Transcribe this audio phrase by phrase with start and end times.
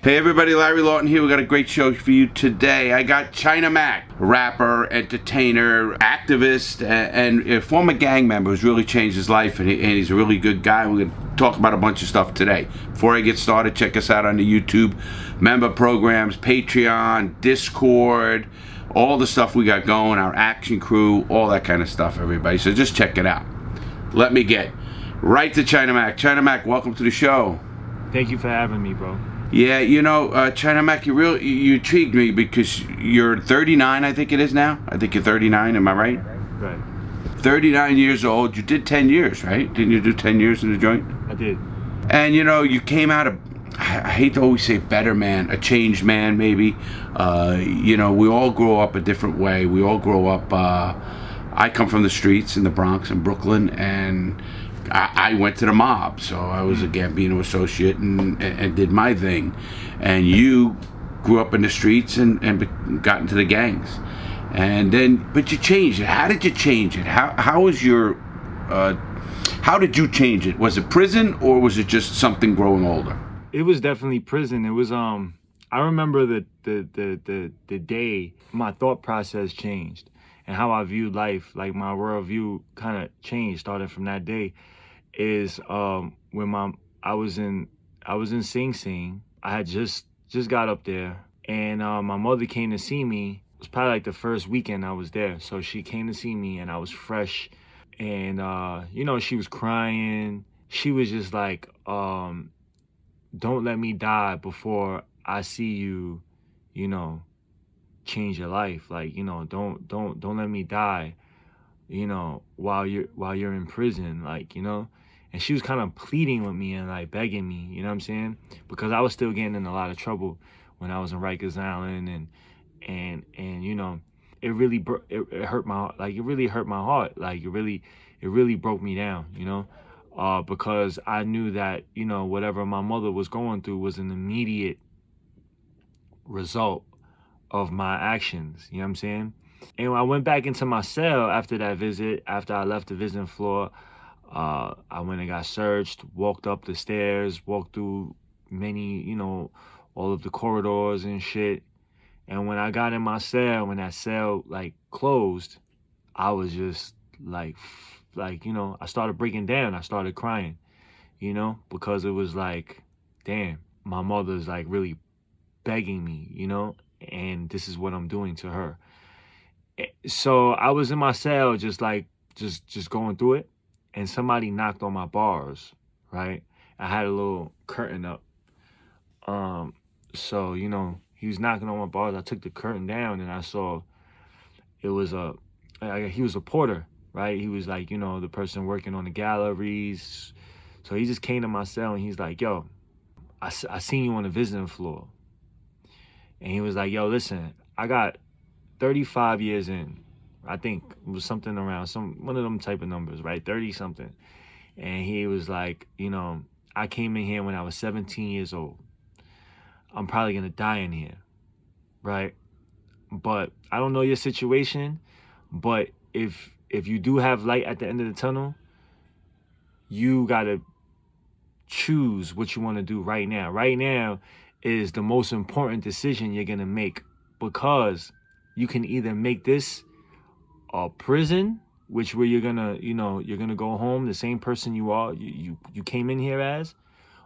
[0.00, 1.20] Hey everybody, Larry Lawton here.
[1.22, 2.92] We got a great show for you today.
[2.92, 8.84] I got China Mac, rapper, entertainer, activist, and, and a former gang member who's really
[8.84, 10.86] changed his life, and, he, and he's a really good guy.
[10.86, 12.68] We're going to talk about a bunch of stuff today.
[12.92, 14.96] Before I get started, check us out on the YouTube
[15.40, 18.46] member programs, Patreon, Discord,
[18.94, 22.56] all the stuff we got going, our action crew, all that kind of stuff, everybody.
[22.56, 23.44] So just check it out.
[24.12, 24.70] Let me get
[25.22, 26.16] right to China Mac.
[26.16, 27.58] China Mac, welcome to the show.
[28.12, 29.18] Thank you for having me, bro.
[29.50, 34.12] Yeah, you know, uh, China Mac, you real you intrigued me because you're 39, I
[34.12, 34.78] think it is now.
[34.88, 35.74] I think you're 39.
[35.74, 36.20] Am I right?
[36.58, 36.78] Right.
[37.38, 38.56] 39 years old.
[38.56, 39.72] You did 10 years, right?
[39.72, 41.04] Didn't you do 10 years in the joint?
[41.28, 41.56] I did.
[42.10, 43.38] And you know, you came out of.
[43.80, 46.74] I hate to always say better man, a changed man, maybe.
[47.14, 49.66] Uh, you know, we all grow up a different way.
[49.66, 50.52] We all grow up.
[50.52, 50.94] Uh,
[51.52, 54.42] I come from the streets in the Bronx and Brooklyn, and
[54.90, 58.76] I, I, went to the mob, so I was a Gambino associate and, and, and,
[58.76, 59.54] did my thing.
[60.00, 60.76] And you
[61.22, 63.98] grew up in the streets and, and got into the gangs.
[64.52, 66.06] And then, but you changed it.
[66.06, 67.06] How did you change it?
[67.06, 68.18] How, how was your,
[68.70, 68.94] uh,
[69.62, 70.58] how did you change it?
[70.58, 73.18] Was it prison or was it just something growing older?
[73.52, 74.64] It was definitely prison.
[74.64, 75.34] It was, um,
[75.70, 80.10] I remember the, the, the, the, the day my thought process changed
[80.46, 81.52] and how I viewed life.
[81.54, 84.54] Like my worldview kind of changed starting from that day
[85.18, 87.68] is um, when my I was in
[88.06, 89.22] I was in Sing Sing.
[89.42, 93.42] I had just just got up there, and uh, my mother came to see me.
[93.56, 96.34] It was probably like the first weekend I was there, so she came to see
[96.34, 97.50] me, and I was fresh,
[97.98, 100.44] and uh, you know she was crying.
[100.68, 102.52] She was just like, um,
[103.36, 106.22] "Don't let me die before I see you,"
[106.72, 107.22] you know,
[108.04, 108.90] change your life.
[108.90, 111.16] Like you know, don't don't don't let me die,
[111.88, 114.22] you know, while you're while you're in prison.
[114.22, 114.88] Like you know,
[115.32, 117.94] and she was kind of pleading with me and like begging me, you know what
[117.94, 118.36] I'm saying?
[118.68, 120.38] Because I was still getting in a lot of trouble
[120.78, 122.28] when I was in Rikers Island and
[122.86, 124.00] and and you know,
[124.40, 127.18] it really bro- it, it hurt my like it really hurt my heart.
[127.18, 127.82] Like it really
[128.20, 129.66] it really broke me down, you know?
[130.16, 134.10] Uh, because I knew that, you know, whatever my mother was going through was an
[134.10, 134.78] immediate
[136.24, 136.82] result
[137.50, 139.32] of my actions, you know what I'm saying?
[139.76, 143.26] And I went back into my cell after that visit, after I left the visiting
[143.26, 143.70] floor,
[144.30, 148.14] uh, I went and got searched, walked up the stairs, walked through
[148.50, 149.50] many, you know,
[149.94, 151.62] all of the corridors and shit.
[152.26, 155.58] And when I got in my cell, when that cell like closed,
[156.14, 156.94] I was just
[157.24, 157.56] like,
[158.14, 159.74] like you know, I started breaking down.
[159.74, 160.58] I started crying,
[161.18, 162.82] you know, because it was like,
[163.24, 164.96] damn, my mother's like really
[165.64, 168.78] begging me, you know, and this is what I'm doing to her.
[169.78, 173.50] Eh, so I was in my cell, just like, just just going through it
[173.98, 175.72] and somebody knocked on my bars,
[176.12, 176.44] right?
[176.78, 178.22] I had a little curtain up.
[179.26, 179.74] Um,
[180.14, 182.14] so, you know, he was knocking on my bars.
[182.14, 183.82] I took the curtain down and I saw
[184.82, 185.34] it was a,
[186.10, 187.40] he was a porter, right?
[187.40, 190.32] He was like, you know, the person working on the galleries.
[190.84, 192.66] So he just came to my cell and he's like, yo,
[193.42, 195.08] I, I seen you on the visiting floor.
[196.40, 198.18] And he was like, yo, listen, I got
[198.78, 200.04] 35 years in.
[200.48, 203.44] I think it was something around some one of them type of numbers, right?
[203.44, 204.12] 30 something.
[204.76, 206.42] And he was like, you know,
[206.74, 208.78] I came in here when I was 17 years old.
[209.94, 211.16] I'm probably gonna die in here,
[212.02, 212.34] right?
[213.12, 215.00] But I don't know your situation,
[215.52, 218.54] but if if you do have light at the end of the tunnel,
[219.88, 220.60] you gotta
[221.66, 223.50] choose what you want to do right now.
[223.50, 224.20] Right now
[224.62, 227.02] is the most important decision you're gonna make
[227.38, 228.12] because
[228.56, 229.84] you can either make this
[230.72, 234.74] a prison, which where you're gonna, you know, you're gonna go home the same person
[234.74, 236.74] you are, you you, you came in here as,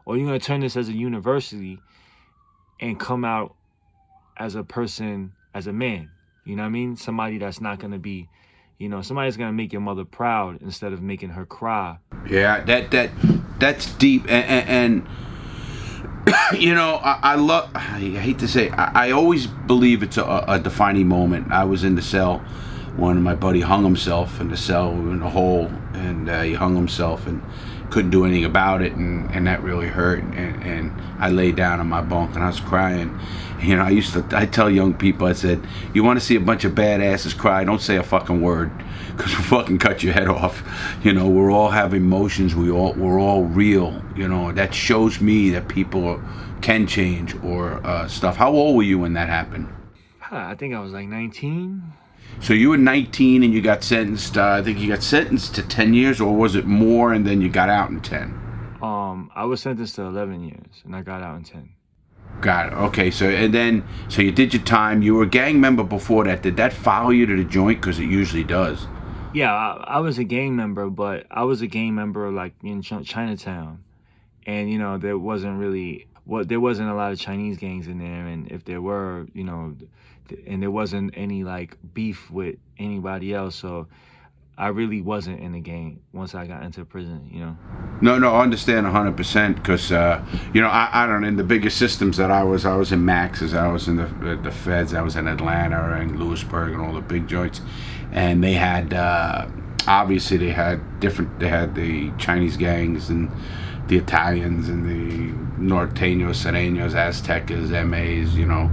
[0.05, 1.81] or you're gonna turn this as a university
[2.81, 3.55] and come out
[4.37, 6.11] as a person, as a man.
[6.45, 6.97] You know what I mean?
[6.97, 8.29] Somebody that's not gonna be,
[8.79, 11.99] you know, somebody's gonna make your mother proud instead of making her cry.
[12.29, 13.11] Yeah, that that
[13.59, 14.45] that's deep and.
[14.45, 15.09] and, and
[16.59, 17.71] you know, I, I, love.
[17.75, 21.51] I hate to say, I, I always believe it's a, a, defining moment.
[21.51, 22.45] I was in the cell
[22.97, 26.55] one of my buddy hung himself in the cell in a hole and uh, he
[26.55, 27.43] hung himself and
[27.91, 31.81] couldn't do anything about it and, and that really hurt and, and I laid down
[31.81, 33.19] on my bunk and I was crying.
[33.61, 36.37] You know I used to I tell young people I said you want to see
[36.37, 37.65] a bunch of badasses cry?
[37.65, 38.71] Don't say a fucking word
[39.17, 40.63] because we'll fucking cut your head off.
[41.03, 45.21] You know we're all have emotions we all we're all real you know that shows
[45.21, 46.21] me that people
[46.61, 48.37] can change or uh, stuff.
[48.37, 49.73] How old were you when that happened?
[50.31, 51.93] I think I was like 19
[52.41, 54.37] so you were 19 and you got sentenced.
[54.37, 57.13] Uh, I think you got sentenced to 10 years, or was it more?
[57.13, 58.79] And then you got out in 10.
[58.83, 61.71] Um, I was sentenced to 11 years, and I got out in 10.
[62.41, 62.73] Got it.
[62.75, 65.03] Okay, so and then so you did your time.
[65.03, 66.43] You were a gang member before that.
[66.43, 67.81] Did that follow you to the joint?
[67.81, 68.87] Because it usually does.
[69.33, 72.83] Yeah, I, I, was a gang member, but I was a gang member like in
[72.83, 73.85] Ch- Chinatown,
[74.45, 77.99] and you know there wasn't really what there wasn't a lot of Chinese gangs in
[77.99, 79.77] there, and if there were, you know,
[80.47, 83.89] and there wasn't any like beef with anybody else, so
[84.57, 87.57] I really wasn't in the game once I got into prison, you know.
[88.03, 90.23] No, no, I understand 100% because, uh,
[90.53, 93.05] you know, I, I don't in the biggest systems that I was, I was in
[93.05, 96.93] Max's, I was in the, the Feds, I was in Atlanta and Lewisburg and all
[96.93, 97.63] the big joints.
[98.13, 99.49] And they had, uh,
[99.87, 103.33] obviously, they had different, they had the Chinese gangs and
[103.89, 108.71] the Italians and the Norteños, Sureños, Aztecas, MAs, you know.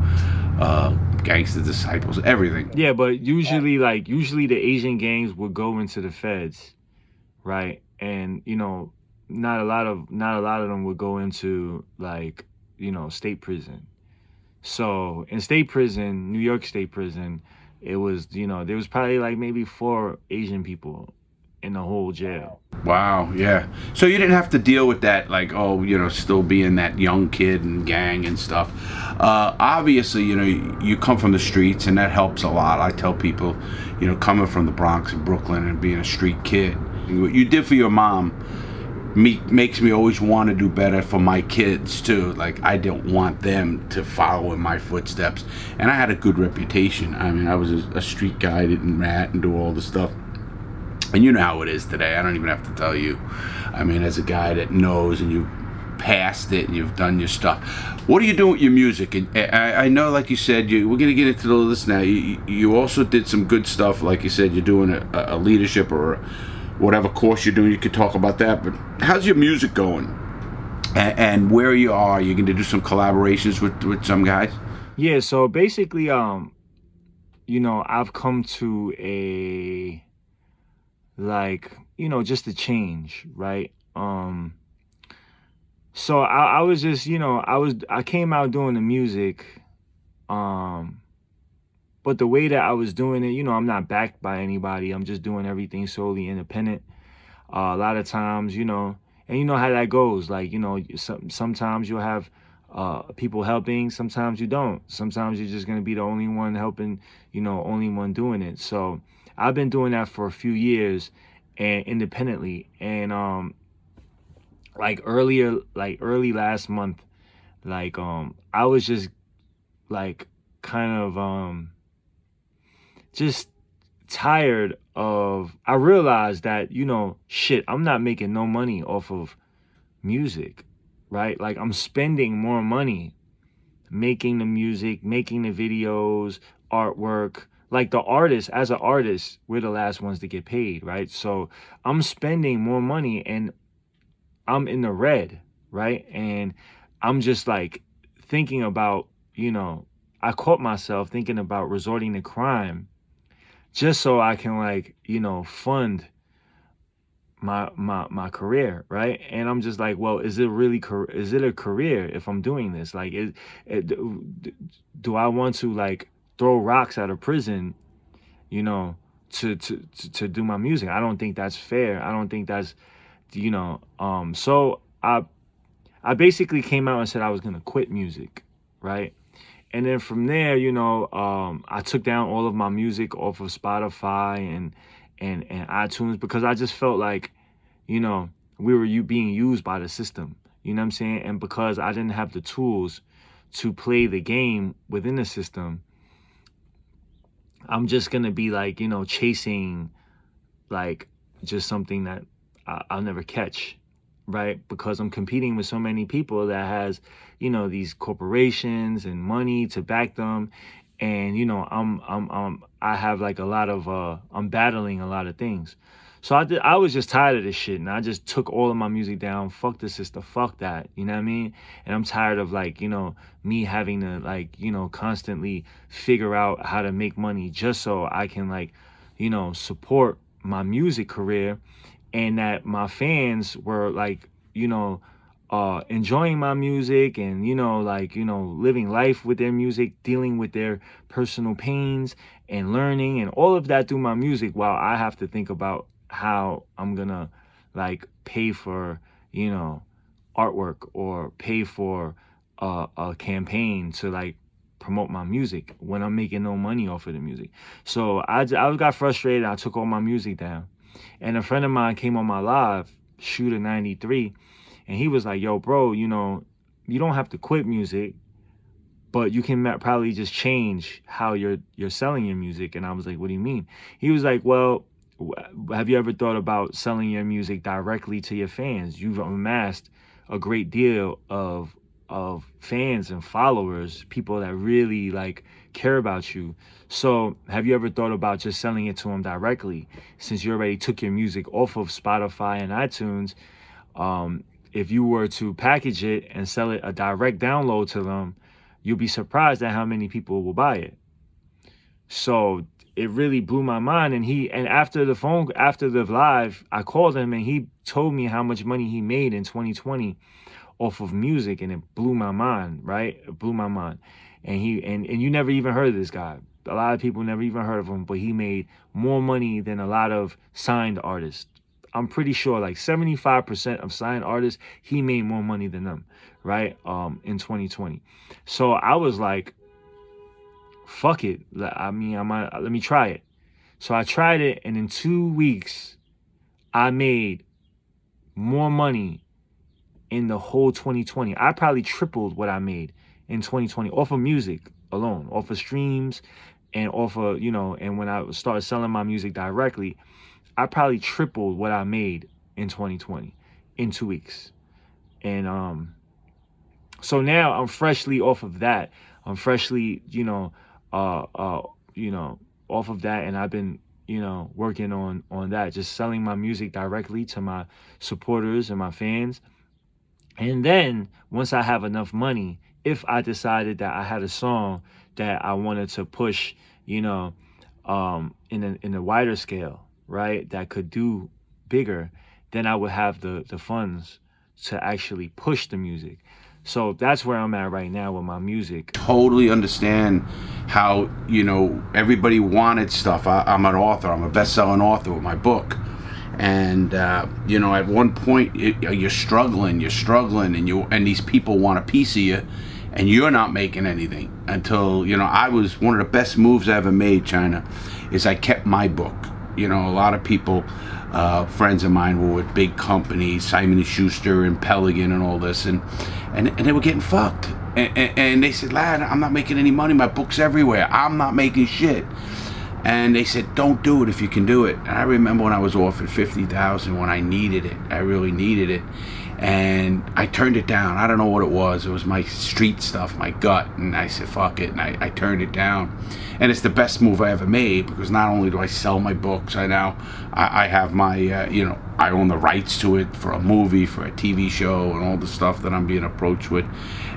[0.60, 2.71] Uh, gangster disciples, everything.
[2.74, 6.74] Yeah, but usually, like usually, the Asian gangs would go into the feds,
[7.44, 7.81] right?
[8.00, 8.94] And you know,
[9.27, 12.45] not a lot of not a lot of them would go into like
[12.77, 13.88] you know state prison.
[14.62, 17.42] So in state prison, New York State Prison,
[17.81, 21.13] it was you know there was probably like maybe four Asian people
[21.61, 22.59] in the whole jail.
[22.85, 23.67] Wow, yeah.
[23.94, 26.97] So you didn't have to deal with that, like, oh, you know, still being that
[26.97, 28.71] young kid and gang and stuff.
[29.19, 32.79] Uh, obviously, you know, you, come from the streets, and that helps a lot.
[32.79, 33.57] I tell people,
[34.00, 36.75] you know, coming from the Bronx and Brooklyn and being a street kid,
[37.19, 38.31] what you did for your mom
[39.15, 42.33] me, makes me always want to do better for my kids too.
[42.33, 45.44] Like I don't want them to follow in my footsteps.
[45.79, 47.15] And I had a good reputation.
[47.15, 50.11] I mean, I was a, a street guy, didn't rat and do all the stuff
[51.13, 52.15] and you know how it is today.
[52.15, 53.19] I don't even have to tell you.
[53.73, 55.47] I mean, as a guy that knows and you
[56.00, 57.61] passed it and you've done your stuff.
[58.07, 59.13] What are you doing with your music?
[59.13, 62.00] And I, I know, like you said, you, we're gonna get into all this now.
[62.00, 64.53] You, you also did some good stuff, like you said.
[64.53, 66.15] You're doing a, a leadership or
[66.79, 67.71] whatever course you're doing.
[67.71, 68.63] You could talk about that.
[68.63, 70.07] But how's your music going?
[70.95, 74.51] And, and where you are, you're gonna do some collaborations with with some guys.
[74.95, 75.19] Yeah.
[75.19, 76.53] So basically, um,
[77.45, 80.03] you know, I've come to a
[81.19, 83.71] like you know just a change right?
[83.95, 84.54] Um
[85.92, 89.45] so I, I was just you know i was i came out doing the music
[90.30, 91.01] um
[92.04, 94.92] but the way that i was doing it you know i'm not backed by anybody.
[94.92, 96.83] I'm just doing everything solely independent
[97.51, 98.98] uh, a lot of times you know
[99.30, 100.30] and you know how that goes.
[100.30, 102.30] Like you know some, sometimes you'll have
[102.74, 104.81] uh, people helping sometimes you don't.
[104.92, 107.00] Sometimes you're just going to be the only one helping
[107.31, 108.60] you know only one doing it.
[108.60, 109.01] So
[109.39, 111.12] I've been doing that for a few years
[111.57, 112.69] and independently.
[112.80, 113.53] And um
[114.77, 117.01] like earlier like early last month,
[117.63, 119.09] like um I was just
[119.89, 120.27] like
[120.62, 121.71] kind of um
[123.13, 123.50] just
[124.07, 129.35] tired of I realized that, you know, shit, I'm not making no money off of
[130.03, 130.65] music,
[131.09, 131.39] right?
[131.39, 133.15] Like I'm spending more money
[133.89, 136.39] making the music, making the videos,
[136.71, 141.10] artwork, like the artist as an artist we're the last ones to get paid right?
[141.10, 141.50] So
[141.86, 143.54] i'm spending more money and
[144.48, 146.06] i'm in the red right?
[146.12, 146.54] And
[147.01, 147.81] i'm just like
[148.21, 149.86] thinking about you know
[150.21, 152.88] i caught myself thinking about resorting to crime
[153.74, 156.06] just so i can like you know fund
[157.42, 159.21] my my my career right?
[159.30, 160.83] And i'm just like well is it really
[161.14, 162.94] is it a career if i'm doing this?
[162.94, 163.31] Like is
[165.02, 166.09] do i want to like
[166.40, 167.76] throw rocks out of prison,
[168.50, 168.96] you know,
[169.30, 170.90] to, to, to, to do my music.
[170.90, 172.02] I don't think that's fair.
[172.02, 172.74] I don't think that's,
[173.34, 175.26] you know, um, so I,
[176.04, 178.44] I basically came out and said I was going to quit music,
[178.81, 179.14] right?
[179.72, 183.40] And then from there, you know, um, I took down all of my music off
[183.42, 184.74] of Spotify and,
[185.19, 187.31] and, and iTunes because I just felt like,
[187.86, 190.38] you know, we were you being used by the system.
[190.64, 191.22] You know what I'm saying?
[191.24, 193.02] And because I didn't have the tools
[193.54, 195.84] to play the game within the system,
[197.69, 199.92] I'm just gonna be like, you know, chasing
[200.69, 201.07] like
[201.44, 202.23] just something that
[202.68, 203.78] I, will never catch,
[204.28, 204.59] right?
[204.68, 206.99] Because I'm competing with so many people that has,
[207.40, 210.52] you know, these corporations and money to back them,
[210.99, 214.99] and you know, I'm I'm um I have like a lot of uh I'm battling
[214.99, 215.76] a lot of things.
[216.21, 218.69] So I did, I was just tired of this shit, and I just took all
[218.69, 219.49] of my music down.
[219.49, 220.90] Fuck the sister, fuck that.
[220.95, 221.54] You know what I mean?
[221.85, 226.35] And I'm tired of like you know me having to like you know constantly figure
[226.35, 228.73] out how to make money just so I can like
[229.18, 231.57] you know support my music career,
[232.14, 234.99] and that my fans were like you know
[235.49, 239.94] uh, enjoying my music and you know like you know living life with their music
[240.04, 242.16] dealing with their personal pains
[242.47, 245.88] and learning and all of that through my music while i have to think about
[246.09, 247.30] how I'm gonna
[247.73, 248.99] like pay for,
[249.31, 249.83] you know,
[250.37, 252.16] artwork or pay for
[252.59, 254.35] a, a campaign to like
[254.80, 257.51] promote my music when I'm making no money off of the music.
[257.83, 259.45] So I, I got frustrated.
[259.45, 260.68] I took all my music down.
[261.21, 264.33] And a friend of mine came on my live, Shooter 93,
[264.87, 266.44] and he was like, yo, bro, you know,
[266.87, 268.16] you don't have to quit music,
[269.11, 272.75] but you can probably just change how you're you're selling your music.
[272.75, 273.68] And I was like, what do you mean?
[273.99, 274.85] He was like, well,
[275.73, 279.02] have you ever thought about selling your music directly to your fans?
[279.02, 279.90] You've amassed
[280.30, 281.76] a great deal of
[282.09, 286.56] of fans and followers, people that really like care about you.
[286.88, 289.88] So, have you ever thought about just selling it to them directly?
[290.18, 293.35] Since you already took your music off of Spotify and iTunes,
[293.95, 298.35] um, if you were to package it and sell it a direct download to them,
[298.81, 300.97] you'll be surprised at how many people will buy it.
[302.07, 302.66] So
[302.99, 304.13] it really blew my mind.
[304.13, 308.13] And he and after the phone after the live, I called him and he told
[308.13, 310.18] me how much money he made in 2020
[310.77, 312.81] off of music, and it blew my mind.
[312.83, 313.99] Right, it blew my mind.
[314.44, 316.39] And he and and you never even heard of this guy.
[316.65, 319.79] A lot of people never even heard of him, but he made more money than
[319.79, 321.47] a lot of signed artists.
[321.94, 326.06] I'm pretty sure like 75% of signed artists, he made more money than them,
[326.44, 326.77] right?
[326.85, 328.03] Um, in 2020.
[328.45, 329.56] So I was like,
[330.90, 331.42] fuck it.
[331.62, 333.24] I mean, I might let me try it.
[333.80, 335.96] So I tried it, and in two weeks,
[336.74, 337.46] I made
[338.36, 339.24] more money
[340.10, 341.36] in the whole 2020.
[341.38, 342.92] I probably tripled what I made
[343.28, 346.22] in 2020 off of music alone, off of streams,
[346.74, 347.76] and off of you know.
[347.76, 349.96] And when I started selling my music directly,
[350.58, 352.28] I probably tripled what I made
[352.58, 353.34] in 2020
[353.78, 354.52] in two weeks.
[355.22, 355.96] And um,
[357.02, 358.92] so now I'm freshly off of that.
[359.26, 360.52] I'm freshly, you know,
[360.92, 361.62] uh, uh,
[361.96, 365.94] you know, off of that, and I've been, you know, working on on that, just
[365.94, 367.66] selling my music directly to my
[368.00, 369.42] supporters and my fans.
[370.38, 374.84] And then once I have enough money, if I decided that I had a song
[375.16, 376.56] that I wanted to push,
[376.86, 377.34] you know,
[377.86, 381.30] um, in a in a wider scale, right, that could do
[381.68, 382.12] bigger,
[382.52, 384.19] then I would have the the funds
[384.66, 386.19] to actually push the music.
[386.63, 388.92] So that's where I'm at right now with my music.
[388.92, 390.25] Totally understand
[390.68, 393.25] how, you know, everybody wanted stuff.
[393.25, 395.78] I, am an author, I'm a best selling author with my book.
[396.37, 401.06] And, uh, you know, at one point it, you're struggling, you're struggling, and, you, and
[401.06, 402.47] these people want a piece of you,
[402.94, 406.69] and you're not making anything until, you know, I was one of the best moves
[406.69, 407.68] I ever made, China,
[408.11, 409.16] is I kept my book.
[409.57, 410.63] You know, a lot of people
[411.11, 415.39] uh, friends of mine were with big companies, Simon & Schuster and Pelican and all
[415.39, 415.81] this, and
[416.33, 417.47] and, and they were getting fucked.
[417.75, 419.94] And, and, and they said, lad, I'm not making any money.
[419.94, 420.87] My book's everywhere.
[420.92, 422.06] I'm not making shit.
[422.83, 424.78] And they said, don't do it if you can do it.
[424.78, 427.78] And I remember when I was offered 50000 when I needed it.
[427.89, 428.81] I really needed it
[429.40, 430.98] and I turned it down.
[430.98, 431.86] I don't know what it was.
[431.86, 435.10] It was my street stuff, my gut, and I said fuck it, and I, I
[435.10, 435.98] turned it down.
[436.42, 439.14] And it's the best move I ever made because not only do I sell my
[439.14, 439.98] books, I now
[440.34, 443.40] I, I have my uh, you know I own the rights to it for a
[443.40, 446.66] movie, for a TV show, and all the stuff that I'm being approached with.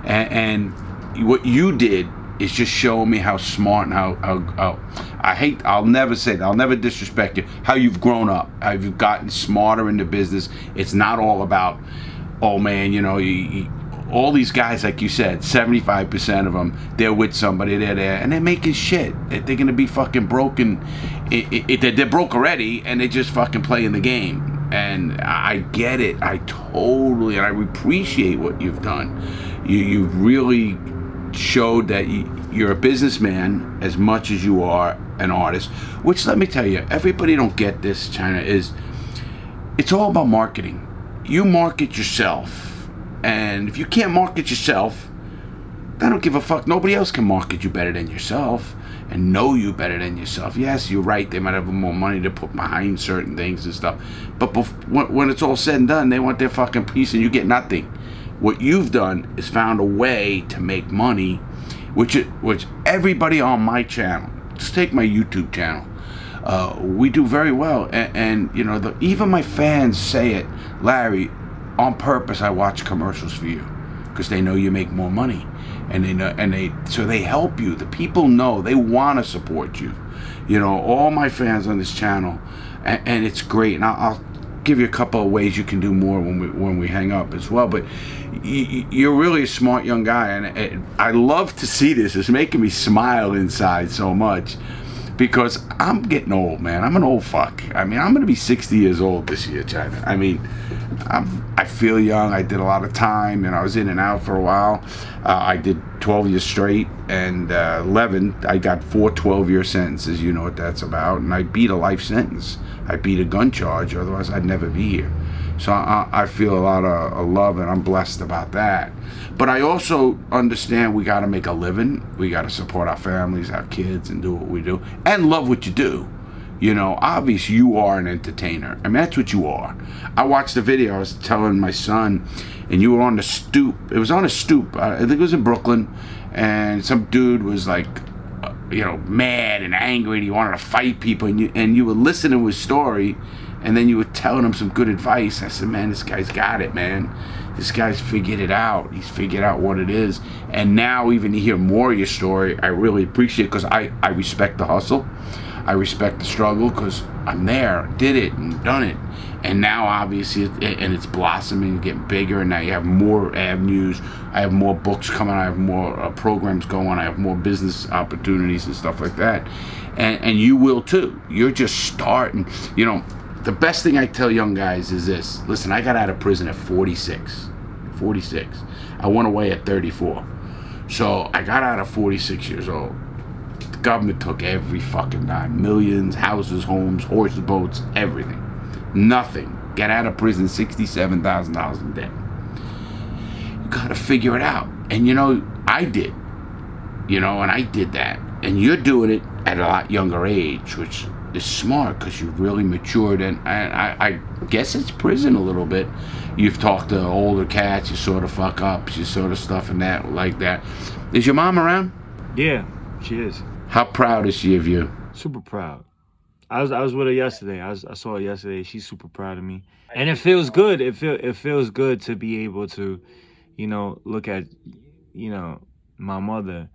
[0.05, 2.07] And, and what you did
[2.39, 4.81] is just showing me how smart and how, how, how,
[5.21, 8.73] I hate I'll never say that I'll never disrespect you how you've grown up how
[8.73, 11.79] you've gotten smarter in the business it's not all about
[12.43, 13.73] oh man, you know, you, you,
[14.13, 18.31] all these guys, like you said, 75% of them, they're with somebody, they're there, and
[18.31, 19.15] they're making shit.
[19.31, 20.85] They're, they're going to be fucking broken.
[21.31, 24.69] It, it, it, they're broke already, and they just fucking playing the game.
[24.71, 26.21] And I get it.
[26.21, 29.63] I totally, and I appreciate what you've done.
[29.67, 30.77] You, you really
[31.33, 35.71] showed that you, you're a businessman as much as you are an artist.
[36.03, 38.73] Which, let me tell you, everybody don't get this, China, is
[39.79, 40.87] it's all about marketing
[41.25, 42.89] you market yourself.
[43.23, 45.09] And if you can't market yourself,
[46.01, 46.67] I don't give a fuck.
[46.67, 48.75] Nobody else can market you better than yourself
[49.09, 50.57] and know you better than yourself.
[50.57, 51.31] Yes, you're right.
[51.31, 54.03] They might have more money to put behind certain things and stuff.
[54.39, 57.31] But bef- when it's all said and done, they want their fucking piece and you
[57.31, 57.85] get nothing.
[58.41, 61.37] What you've done is found a way to make money,
[61.95, 65.87] which, it, which everybody on my channel, just take my YouTube channel,
[66.43, 67.89] uh, we do very well.
[67.93, 70.47] And, and you know, the, even my fans say it,
[70.83, 71.31] Larry,
[71.79, 72.43] on purpose.
[72.43, 73.65] I watch commercials for you
[74.09, 75.47] because they know you make more money,
[75.91, 77.75] and they know, and they so they help you.
[77.75, 79.95] The people know they want to support you.
[80.49, 82.39] You know, all my fans on this channel,
[82.85, 83.77] and, and it's great.
[83.77, 84.25] And I'll, I'll
[84.65, 87.13] give you a couple of ways you can do more when we when we hang
[87.13, 87.69] up as well.
[87.69, 87.85] But
[88.43, 92.17] you're really a smart young guy, and I love to see this.
[92.17, 94.57] It's making me smile inside so much
[95.23, 96.83] because I'm getting old, man.
[96.83, 97.63] I'm an old fuck.
[97.77, 100.03] I mean, I'm gonna be 60 years old this year, China.
[100.05, 100.41] I mean,
[101.07, 102.33] I'm, I feel young.
[102.33, 104.83] I did a lot of time, and I was in and out for a while.
[105.25, 108.45] Uh, I did 12 years straight, and uh, 11.
[108.47, 110.23] I got four 12-year sentences.
[110.23, 112.59] You know what that's about, and I beat a life sentence.
[112.87, 113.95] I beat a gun charge.
[113.95, 115.13] Otherwise, I'd never be here.
[115.59, 118.93] So I, I feel a lot of, of love, and I'm blessed about that.
[119.39, 122.05] But I also understand we got to make a living.
[122.19, 125.49] We got to support our families, our kids, and do what we do, and love
[125.49, 126.09] what you do.
[126.59, 128.79] You know, obviously you are an entertainer.
[128.85, 129.77] I mean, that's what you are.
[130.17, 130.95] I watched the video.
[130.95, 132.25] I was telling my son,
[132.73, 133.77] and you were on the stoop.
[133.93, 134.77] It was on a stoop.
[134.77, 135.95] I think it was in Brooklyn,
[136.33, 137.87] and some dude was like,
[138.43, 141.77] uh, you know, mad and angry, and he wanted to fight people, and you and
[141.77, 143.15] you were listening to his story,
[143.63, 145.43] and then you were telling him some good advice.
[145.43, 147.15] I said, man, this guy's got it, man.
[147.57, 148.93] This guy's figured it out.
[148.95, 150.21] He's figured out what it is.
[150.51, 153.93] And now, even to hear more of your story, I really appreciate it because I,
[154.03, 155.07] I respect the hustle.
[155.65, 158.97] I respect the struggle because I'm there, did it, and done it.
[159.45, 164.01] And now, obviously, it, and it's blossoming, getting bigger, and now you have more avenues.
[164.33, 165.35] I have more books coming.
[165.35, 166.99] I have more uh, programs going.
[166.99, 169.47] I have more business opportunities and stuff like that.
[169.97, 171.21] And, and you will too.
[171.29, 172.47] You're just starting.
[172.77, 173.05] You know,
[173.43, 176.49] the best thing I tell young guys is this listen, I got out of prison
[176.49, 177.49] at 46.
[177.97, 178.59] 46.
[179.01, 180.27] I went away at 34.
[180.89, 182.95] So I got out at 46 years old
[183.83, 185.61] government took every fucking dime.
[185.61, 188.39] Millions, houses, homes, horses, boats, everything.
[188.95, 189.59] Nothing.
[189.75, 192.11] Get out of prison, $67,000 in debt.
[193.65, 194.69] You gotta figure it out.
[194.91, 196.15] And you know, I did.
[197.09, 198.19] You know, and I did that.
[198.43, 202.65] And you're doing it at a lot younger age, which is smart because you've really
[202.65, 203.21] matured.
[203.21, 205.87] And, and I, I, guess it's prison a little bit.
[206.37, 209.81] You've talked to older cats, you sort of fuck ups, you sort of stuff and
[209.83, 210.63] that, like that.
[211.13, 211.93] Is your mom around?
[212.37, 212.65] Yeah,
[213.03, 213.43] she is.
[213.73, 214.93] How proud is she of you?
[215.15, 215.83] Super proud.
[216.51, 217.59] I was I was with her yesterday.
[217.59, 218.65] I, was, I saw her yesterday.
[218.65, 219.63] She's super proud of me,
[219.95, 220.83] and it feels good.
[220.83, 223.01] It feel it feels good to be able to,
[223.57, 224.45] you know, look at,
[225.15, 225.63] you know,
[225.97, 226.69] my mother,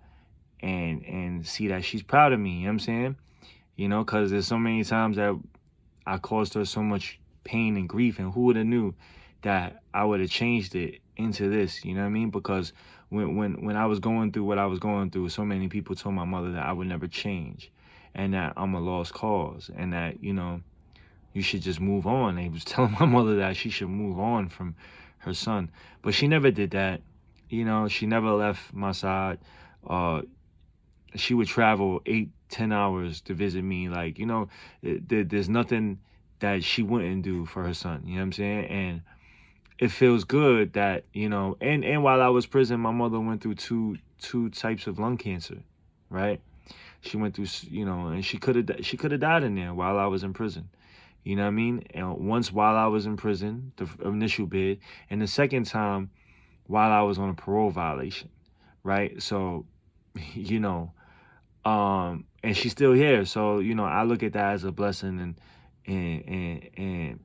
[0.58, 2.50] and and see that she's proud of me.
[2.50, 3.16] You know what I'm saying?
[3.76, 5.38] You know, because there's so many times that
[6.04, 8.92] I caused her so much pain and grief, and who would have knew
[9.42, 11.84] that I would have changed it into this?
[11.84, 12.30] You know what I mean?
[12.30, 12.72] Because
[13.10, 15.94] when when when I was going through what I was going through, so many people
[15.94, 17.70] told my mother that I would never change,
[18.14, 20.60] and that I'm a lost cause, and that you know,
[21.32, 22.36] you should just move on.
[22.36, 24.74] They was telling my mother that she should move on from
[25.18, 25.70] her son,
[26.02, 27.00] but she never did that.
[27.48, 29.38] You know, she never left my side.
[29.88, 30.22] Uh,
[31.14, 33.88] she would travel eight, ten hours to visit me.
[33.88, 34.48] Like you know,
[34.82, 35.98] there's nothing
[36.40, 38.02] that she wouldn't do for her son.
[38.04, 38.64] You know what I'm saying?
[38.66, 39.02] And
[39.78, 43.42] it feels good that you know and and while i was prison my mother went
[43.42, 45.62] through two two types of lung cancer
[46.10, 46.40] right?
[47.00, 49.74] She went through you know and she could have she could have died in there
[49.74, 50.68] while i was in prison.
[51.24, 51.84] You know what i mean?
[51.94, 56.10] And once while i was in prison the initial bid and the second time
[56.66, 58.30] while i was on a parole violation
[58.82, 59.22] right?
[59.22, 59.66] So
[60.34, 60.92] you know
[61.64, 63.24] um and she's still here.
[63.24, 65.40] So you know i look at that as a blessing and
[65.86, 67.20] and and, and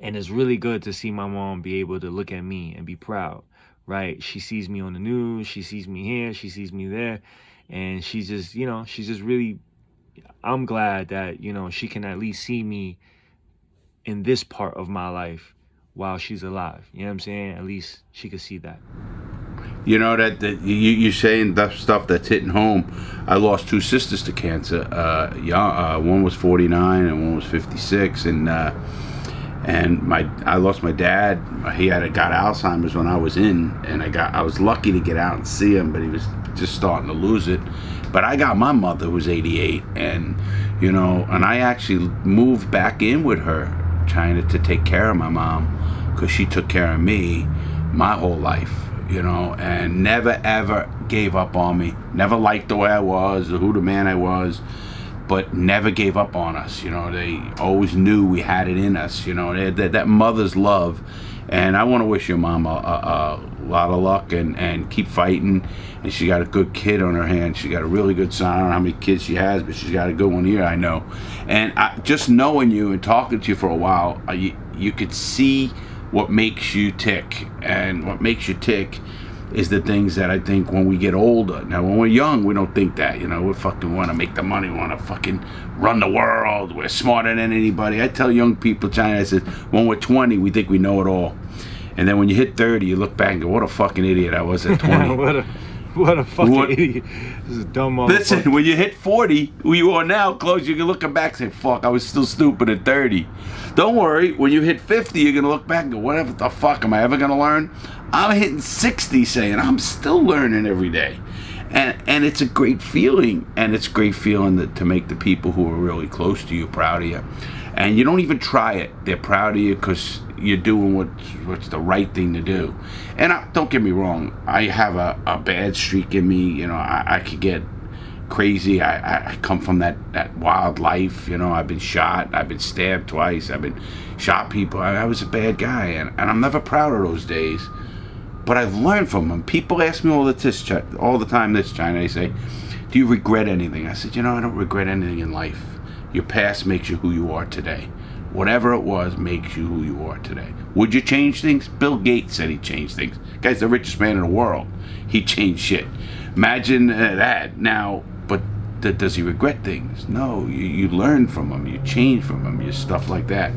[0.00, 2.86] and it's really good to see my mom be able to look at me and
[2.86, 3.42] be proud,
[3.86, 4.22] right?
[4.22, 7.20] She sees me on the news, she sees me here, she sees me there,
[7.68, 9.58] and she's just, you know, she's just really
[10.42, 12.98] I'm glad that, you know, she can at least see me
[14.04, 15.54] in this part of my life
[15.94, 16.88] while she's alive.
[16.92, 17.52] You know what I'm saying?
[17.56, 18.80] At least she could see that.
[19.84, 22.92] You know that, that you you saying that stuff that's hitting home.
[23.26, 24.86] I lost two sisters to cancer.
[24.92, 28.72] Uh, yeah, uh, one was 49 and one was 56, and uh,
[29.68, 31.38] and my I lost my dad.
[31.76, 35.00] He had got Alzheimer's when I was in, and I got I was lucky to
[35.00, 37.60] get out and see him, but he was just starting to lose it.
[38.10, 40.34] But I got my mother who was 88, and
[40.80, 43.66] you know, and I actually moved back in with her,
[44.08, 45.68] trying to, to take care of my mom,
[46.14, 47.46] because she took care of me
[47.92, 48.72] my whole life,
[49.10, 51.94] you know, and never ever gave up on me.
[52.14, 54.62] Never liked the way I was, or who the man I was
[55.28, 56.82] but never gave up on us.
[56.82, 59.26] You know, they always knew we had it in us.
[59.26, 61.02] You know, that that mother's love.
[61.50, 64.90] And I want to wish your mom a, a, a, lot of luck and, and
[64.90, 65.66] keep fighting.
[66.02, 67.56] And she got a good kid on her hand.
[67.56, 68.52] She got a really good son.
[68.52, 70.62] I don't know how many kids she has, but she's got a good one here,
[70.62, 71.04] I know.
[71.46, 74.92] And I, just knowing you and talking to you for a while, uh, you, you
[74.92, 75.68] could see
[76.10, 77.46] what makes you tick.
[77.62, 79.00] And what makes you tick
[79.52, 81.64] is the things that I think when we get older.
[81.64, 83.20] Now, when we're young, we don't think that.
[83.20, 85.44] You know, we fucking want to make the money, we want to fucking
[85.78, 86.74] run the world.
[86.74, 88.02] We're smarter than anybody.
[88.02, 91.06] I tell young people, China, I said, when we're 20, we think we know it
[91.06, 91.36] all.
[91.96, 94.34] And then when you hit 30, you look back and go, what a fucking idiot
[94.34, 94.78] I was at
[95.16, 95.44] 20.
[95.94, 97.04] What a fucking What- idiot.
[97.46, 97.96] This is a dumb.
[97.98, 101.52] Listen, when you hit 40, who you are now, close, you're gonna looking back and
[101.52, 103.26] say, fuck, I was still stupid at 30.
[103.74, 106.84] Don't worry, when you hit 50, you're gonna look back and go, whatever the fuck
[106.84, 107.70] am I ever gonna learn?
[108.12, 111.18] I'm hitting 60 saying, I'm still learning every day.
[111.70, 115.16] And, and it's a great feeling, and it's a great feeling that, to make the
[115.16, 117.24] people who are really close to you proud of you.
[117.74, 121.68] And you don't even try it; they're proud of you because you're doing what's what's
[121.68, 122.74] the right thing to do.
[123.16, 126.36] And I, don't get me wrong, I have a, a bad streak in me.
[126.36, 127.62] You know, I, I could get
[128.28, 128.80] crazy.
[128.80, 131.28] I, I, come from that, that wild life.
[131.28, 132.34] You know, I've been shot.
[132.34, 133.50] I've been stabbed twice.
[133.50, 133.80] I've been
[134.16, 134.80] shot people.
[134.80, 137.66] I, I was a bad guy, and, and I'm never proud of those days.
[138.44, 139.42] But I've learned from them.
[139.42, 141.98] People ask me all the Chi- all the time this China.
[141.98, 142.32] They say,
[142.90, 145.62] "Do you regret anything?" I said, "You know, I don't regret anything in life.
[146.12, 147.88] Your past makes you who you are today.
[148.32, 150.52] Whatever it was makes you who you are today.
[150.74, 151.68] Would you change things?
[151.68, 153.18] Bill Gates said he changed things.
[153.40, 154.66] Guy's the richest man in the world.
[155.08, 155.86] He changed shit.
[156.36, 157.56] Imagine uh, that.
[157.56, 158.42] Now, but
[158.82, 160.06] does he regret things?
[160.06, 160.46] No.
[160.46, 161.66] You, you learn from them.
[161.66, 162.60] You change from them.
[162.60, 163.52] You stuff like that.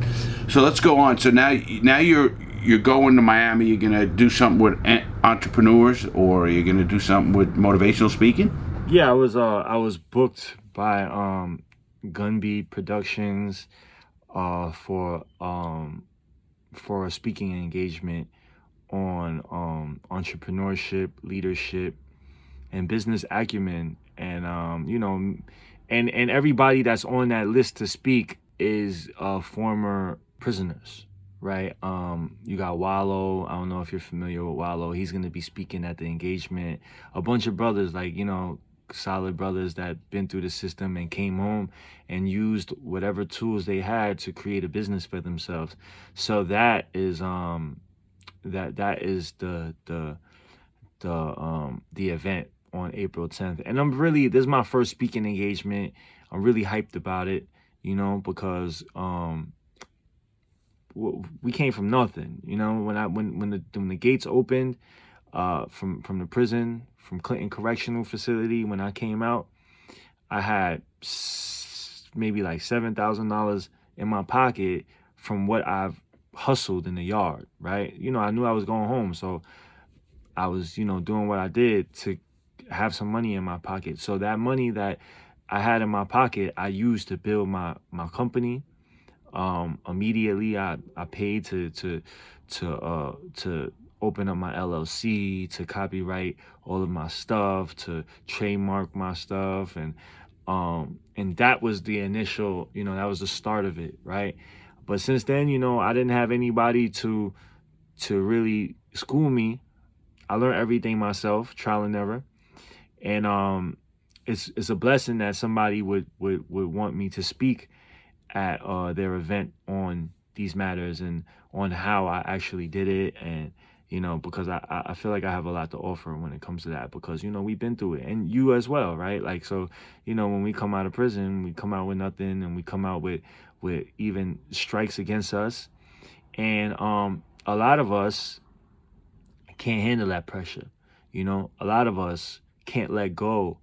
[0.47, 1.17] So let's go on.
[1.17, 3.65] So now, now you're you're going to Miami.
[3.65, 8.49] You're gonna do something with entrepreneurs, or you're gonna do something with motivational speaking.
[8.89, 11.63] Yeah, I was uh I was booked by um
[12.05, 13.67] Gunby Productions
[14.34, 16.04] uh for um
[16.74, 18.28] for a speaking engagement
[18.89, 21.96] on um entrepreneurship, leadership
[22.72, 23.98] and business acumen.
[24.17, 25.36] And um you know
[25.89, 31.06] and and everybody that's on that list to speak is uh former prisoners
[31.41, 31.76] right?
[31.82, 35.30] Um you got Wallo i don't know if you're familiar with Wallo he's going to
[35.30, 36.80] be speaking at the engagement.
[37.15, 38.60] A bunch of brothers like you know
[38.93, 41.69] solid brothers that been through the system and came home
[42.10, 45.75] and used whatever tools they had to create a business for themselves
[46.13, 47.80] so that is um
[48.43, 50.17] that that is the the
[50.99, 53.62] the um the event on April 10th.
[53.65, 55.93] And I'm really this is my first speaking engagement.
[56.32, 57.47] I'm really hyped about it,
[57.82, 59.54] you know, because um
[60.93, 64.77] we came from nothing, you know, when I when when the when the gates opened
[65.34, 69.47] uh from from the prison, from Clinton Correctional Facility when I came out,
[70.29, 70.81] I had
[72.15, 74.85] maybe like $7,000 in my pocket
[75.15, 76.01] from what I've
[76.33, 77.93] hustled in the yard, right?
[77.95, 79.41] You know, I knew I was going home, so
[80.35, 82.17] I was, you know, doing what I did to
[82.69, 83.99] have some money in my pocket.
[83.99, 84.99] So that money that
[85.49, 88.63] I had in my pocket, I used to build my my company.
[89.33, 92.01] Um, immediately, I I paid to to
[92.51, 98.95] to uh to open up my LLC, to copyright all of my stuff, to trademark
[98.95, 99.93] my stuff, and
[100.47, 104.35] um and that was the initial, you know, that was the start of it, right?
[104.85, 107.33] But since then, you know, I didn't have anybody to
[108.01, 109.59] to really school me.
[110.29, 112.23] I learned everything myself, trial and error.
[113.01, 113.77] And um
[114.25, 117.69] it's it's a blessing that somebody would would would want me to speak
[118.33, 123.51] at uh their event on these matters and on how I actually did it and
[123.91, 126.41] you know because I I feel like I have a lot to offer when it
[126.41, 129.21] comes to that because you know we've been through it and you as well right
[129.21, 129.69] like so
[130.06, 132.63] you know when we come out of prison we come out with nothing and we
[132.63, 133.21] come out with
[133.62, 135.69] with even strikes against us
[136.36, 138.39] and um a lot of us
[139.58, 140.67] can't handle that pressure.
[141.12, 143.60] You know, a lot of us can't let go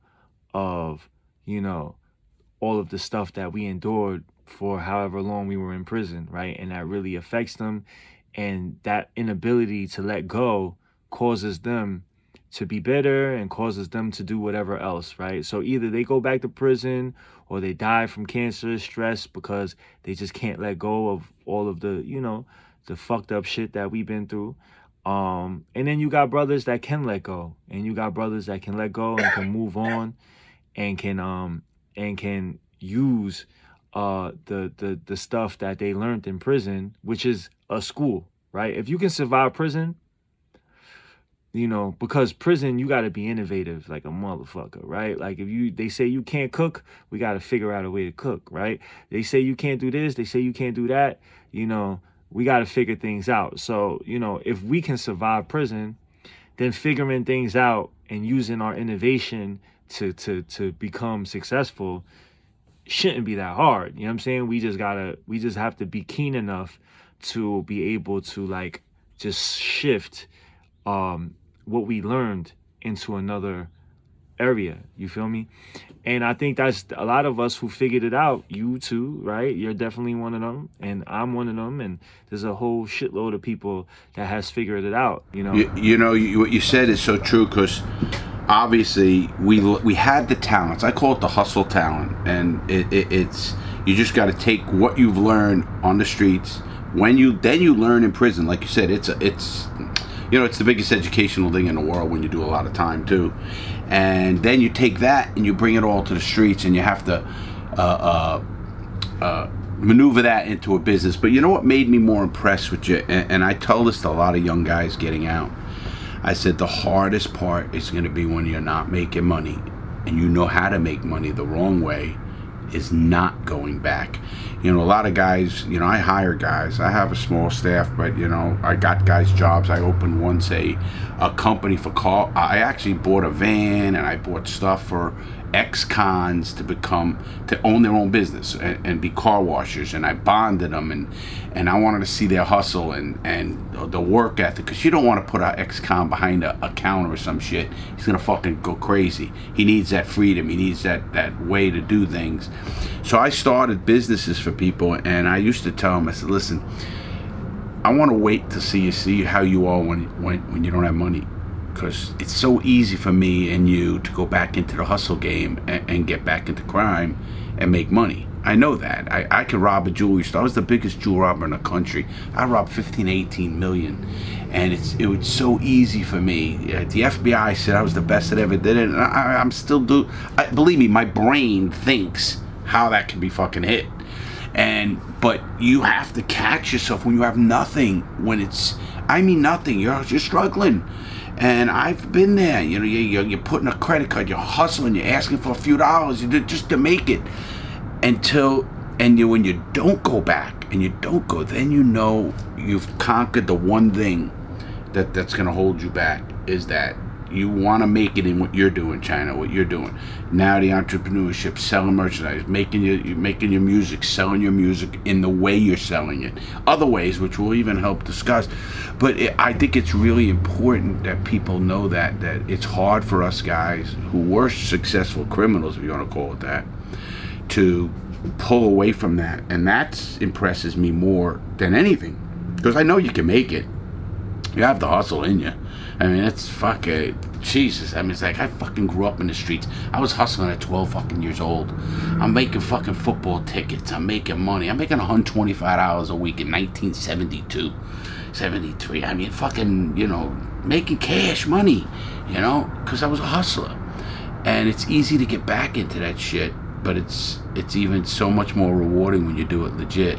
[0.55, 1.09] of,
[1.45, 1.97] you know,
[2.61, 6.57] all of the stuff that we endured for however long we were in prison, right?
[6.59, 7.85] And that really affects them.
[8.39, 10.77] And that inability to let go
[11.11, 12.05] causes them
[12.53, 15.45] to be bitter and causes them to do whatever else, right?
[15.45, 17.15] So either they go back to prison
[17.49, 19.75] or they die from cancer, stress, because
[20.05, 22.47] they just can't let go of all of the, you know,
[22.87, 24.57] the fucked up shit that we've been through.
[25.05, 28.63] Um, and then you got brothers that can let go, and you got brothers that
[28.63, 30.15] can let go and can move on,
[30.77, 31.63] and can um
[31.97, 33.47] and can use
[33.95, 38.77] uh the the the stuff that they learned in prison, which is a school, right?
[38.77, 39.97] If you can survive prison,
[41.53, 45.19] you know, because prison you got to be innovative like a motherfucker, right?
[45.19, 48.05] Like if you they say you can't cook, we got to figure out a way
[48.05, 48.81] to cook, right?
[49.11, 52.01] They say you can't do this, they say you can't do that, you know,
[52.31, 53.61] we got to figure things out.
[53.61, 55.97] So, you know, if we can survive prison,
[56.59, 62.05] then figuring things out and using our innovation to to to become successful
[62.87, 63.95] shouldn't be that hard.
[63.95, 64.47] You know what I'm saying?
[64.49, 66.79] We just got to we just have to be keen enough
[67.23, 68.83] to be able to like
[69.19, 70.27] just shift
[70.87, 73.69] um what we learned into another
[74.41, 74.79] area.
[74.97, 75.49] You feel me?
[76.05, 78.45] And I think that's a lot of us who figured it out.
[78.49, 79.55] You too, right?
[79.55, 81.81] You're definitely one of them, and I'm one of them.
[81.81, 85.25] And there's a whole shitload of people that has figured it out.
[85.33, 85.55] You know?
[85.55, 87.83] You, you know, you, what you said is so true because
[88.49, 90.83] obviously we we had the talents.
[90.85, 93.55] I call it the hustle talent, and it, it, it's
[93.87, 96.61] you just got to take what you've learned on the streets.
[96.95, 99.69] When you then you learn in prison, like you said, it's a, it's
[100.31, 102.67] you know it's the biggest educational thing in the world when you do a lot
[102.67, 103.33] of time too,
[103.89, 106.83] and then you take that and you bring it all to the streets, and you
[106.83, 107.27] have to.
[107.77, 108.43] Uh,
[109.21, 111.17] uh, uh, maneuver that into a business.
[111.17, 113.05] But you know what made me more impressed with you?
[113.09, 115.51] And, and I tell this to a lot of young guys getting out.
[116.23, 119.59] I said the hardest part is going to be when you're not making money
[120.07, 122.17] and you know how to make money the wrong way
[122.73, 124.19] is not going back.
[124.63, 126.81] You know, a lot of guys, you know, I hire guys.
[126.81, 129.71] I have a small staff, but you know, I got guys jobs.
[129.71, 130.77] I opened once a
[131.21, 132.33] a company for car.
[132.35, 135.15] I actually bought a van and I bought stuff for
[135.55, 140.13] ex-cons to become to own their own business and, and, be car washers and I
[140.13, 141.09] bonded them and
[141.53, 143.59] and I wanted to see their hustle and and
[143.91, 147.13] the work ethic because you don't want to put an ex-con behind a, a, counter
[147.13, 151.15] or some shit he's gonna fucking go crazy he needs that freedom he needs that
[151.15, 152.51] that way to do things
[153.03, 156.63] so I started businesses for people and I used to tell them I said listen
[157.85, 160.71] I want to wait to see you see how you are when when when you
[160.71, 161.27] don't have money
[161.79, 165.61] because it's so easy for me and you to go back into the hustle game
[165.69, 167.17] and, and get back into crime
[167.57, 168.27] and make money.
[168.45, 169.13] I know that.
[169.13, 170.41] I, I could rob a jewelry store.
[170.41, 172.07] I was the biggest jewel robber in the country.
[172.35, 174.09] I robbed 15, 18 million.
[174.51, 176.57] And it's it was so easy for me.
[176.75, 178.89] Uh, the FBI said I was the best that ever did it.
[178.89, 180.09] And I, am still do.
[180.37, 183.87] I, believe me, my brain thinks how that can be fucking hit.
[184.59, 188.01] And but you have to catch yourself when you have nothing.
[188.23, 188.75] When it's
[189.09, 189.81] I mean nothing.
[189.81, 190.85] You're you're struggling
[191.39, 192.63] and I've been there.
[192.63, 195.77] You know, you, you're putting a credit card, you're hustling, you're asking for a few
[195.77, 197.23] dollars just to make it.
[198.03, 198.69] Until,
[198.99, 202.99] and you, when you don't go back and you don't go, then you know you've
[202.99, 204.33] conquered the one thing
[204.93, 206.97] that that's going to hold you back is that
[207.31, 209.97] you want to make it in what you're doing, China, what you're doing.
[210.33, 215.29] Now the entrepreneurship, selling merchandise, making your making your music, selling your music in the
[215.29, 216.35] way you're selling it.
[216.67, 218.49] Other ways, which we'll even help discuss.
[218.99, 223.23] But it, I think it's really important that people know that that it's hard for
[223.23, 226.65] us guys who were successful criminals, if you want to call it that,
[227.51, 227.91] to
[228.39, 232.17] pull away from that, and that impresses me more than anything
[232.57, 233.65] because I know you can make it.
[234.57, 235.53] You have the hustle in you
[236.01, 237.95] I mean, it's fucking Jesus.
[237.95, 239.67] I mean, it's like I fucking grew up in the streets.
[239.93, 241.71] I was hustling at 12 fucking years old.
[242.21, 243.93] I'm making fucking football tickets.
[243.93, 244.71] I'm making money.
[244.71, 247.73] I'm making 125 dollars a week in 1972,
[248.33, 249.05] 73.
[249.05, 250.29] I mean, fucking, you know,
[250.65, 251.85] making cash money,
[252.29, 253.77] you know, because I was a hustler.
[254.45, 256.53] And it's easy to get back into that shit,
[256.85, 260.19] but it's it's even so much more rewarding when you do it legit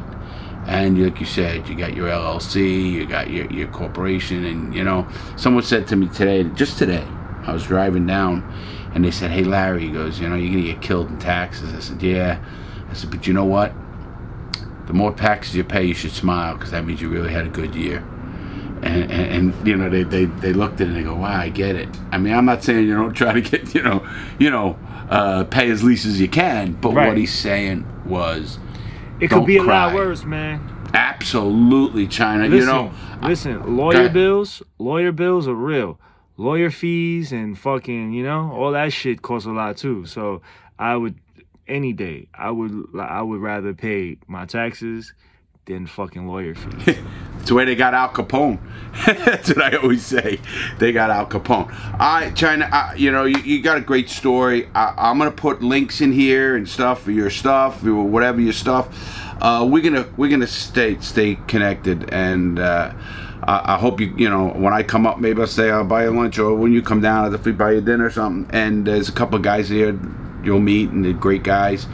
[0.69, 4.83] and like you said you got your llc you got your, your corporation and you
[4.83, 7.05] know someone said to me today just today
[7.43, 8.43] i was driving down
[8.93, 11.73] and they said hey larry he goes you know you're gonna get killed in taxes.
[11.73, 12.43] I said yeah.
[12.89, 13.73] I said but you know what?
[14.87, 17.49] The more taxes you pay you should smile because that means you really had a
[17.49, 18.03] good year.
[18.81, 21.37] And, and, and, you know they, they, they looked at it and they go wow
[21.37, 21.89] i get it.
[22.13, 24.07] I mean i'm not saying you don't try to get you know
[24.39, 24.79] you know
[25.09, 27.09] uh, pay as least as you can but right.
[27.09, 28.57] what he's saying was
[29.19, 30.61] it could be a lot worse, man.
[30.93, 32.47] Absolutely, China.
[32.47, 33.77] Listen, you know, listen.
[33.77, 35.99] Lawyer bills, lawyer bills are real.
[36.37, 40.05] Lawyer fees and fucking, you know, all that shit costs a lot too.
[40.05, 40.41] So
[40.79, 41.19] I would,
[41.67, 45.13] any day, I would, I would rather pay my taxes
[45.69, 46.97] than fucking lawyer fees.
[47.39, 48.59] It's the way they got Al Capone.
[49.05, 50.41] That's what I always say.
[50.77, 51.69] They got Al Capone.
[51.97, 52.67] Right, China.
[52.69, 54.67] Uh, you know, you, you, got a great story.
[54.75, 58.51] I, am gonna put links in here and stuff for your stuff, or whatever your
[58.51, 58.89] stuff.
[59.41, 62.91] Uh, we're gonna we're gonna stay stay connected, and uh,
[63.43, 66.03] I, I, hope you you know when I come up, maybe I'll say I'll buy
[66.03, 68.53] you lunch, or when you come down, I'll definitely buy you dinner or something.
[68.53, 69.97] And there's a couple of guys here
[70.43, 71.87] you'll meet, and they're great guys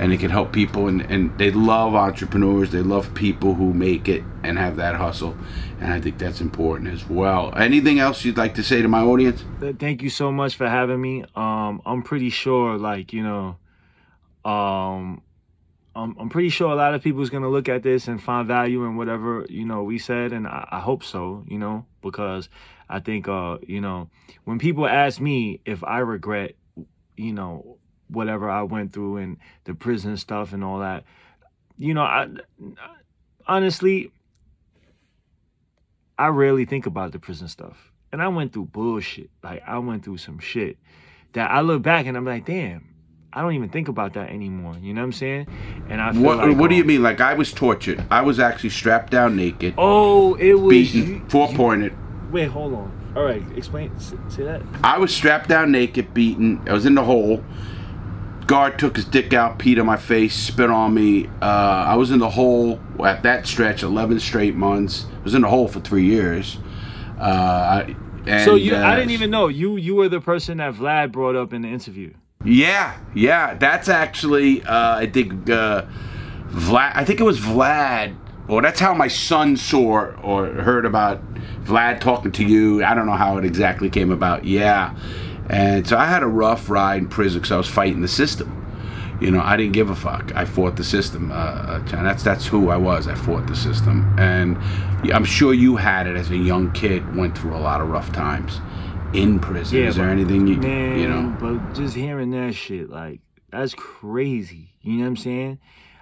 [0.00, 2.70] and it can help people and, and they love entrepreneurs.
[2.70, 5.36] They love people who make it and have that hustle
[5.80, 7.52] and i think that's important as well.
[7.56, 9.44] Anything else you'd like to say to my audience?
[9.78, 11.24] Thank you so much for having me.
[11.34, 13.56] Um i'm pretty sure like you know
[14.50, 15.22] um
[15.94, 18.22] I'm, I'm pretty sure a lot of people is going to look at this and
[18.22, 21.84] find value in whatever you know we said and I, I hope so you know
[22.00, 22.48] because
[22.88, 24.08] i think uh you know
[24.44, 26.54] when people ask me if i regret
[27.16, 27.79] you know
[28.10, 31.04] whatever I went through and the prison stuff and all that.
[31.76, 32.28] You know, I
[33.46, 34.12] honestly
[36.20, 37.92] I rarely think about the prison stuff.
[38.12, 39.30] And I went through bullshit.
[39.42, 40.76] Like I went through some shit
[41.32, 42.94] that I look back and I'm like, damn,
[43.32, 44.76] I don't even think about that anymore.
[44.82, 45.46] You know what I'm saying?
[45.88, 47.02] And I what, like, what do you mean?
[47.02, 48.04] Like I was tortured.
[48.10, 49.74] I was actually strapped down naked.
[49.78, 51.94] Oh, it was beaten, four pointed.
[52.30, 53.98] Wait, hold on All right, explain.
[53.98, 54.62] Say that.
[54.84, 56.60] I was strapped down naked, beaten.
[56.68, 57.42] I was in the hole.
[58.46, 61.26] Guard took his dick out, peed on my face, spit on me.
[61.40, 65.06] Uh, I was in the hole at that stretch, 11 straight months.
[65.20, 66.58] I was in the hole for three years.
[67.18, 67.84] Uh,
[68.26, 69.76] and, so you, uh, I didn't even know you.
[69.76, 72.14] You were the person that Vlad brought up in the interview.
[72.44, 73.54] Yeah, yeah.
[73.54, 75.86] That's actually, uh, I think, uh,
[76.48, 76.92] Vlad.
[76.94, 78.16] I think it was Vlad.
[78.48, 81.22] Well, that's how my son saw or heard about
[81.64, 82.82] Vlad talking to you.
[82.82, 84.44] I don't know how it exactly came about.
[84.44, 84.96] Yeah.
[85.50, 88.56] And so I had a rough ride in prison because I was fighting the system.
[89.20, 90.34] You know, I didn't give a fuck.
[90.34, 91.30] I fought the system.
[91.32, 93.08] Uh, uh, and that's that's who I was.
[93.08, 94.56] I fought the system, and
[95.12, 97.16] I'm sure you had it as a young kid.
[97.16, 98.60] Went through a lot of rough times
[99.12, 99.78] in prison.
[99.78, 101.36] Yeah, Is there anything you Man, you know?
[101.40, 104.72] but just hearing that shit, like that's crazy.
[104.82, 105.58] You know what I'm saying?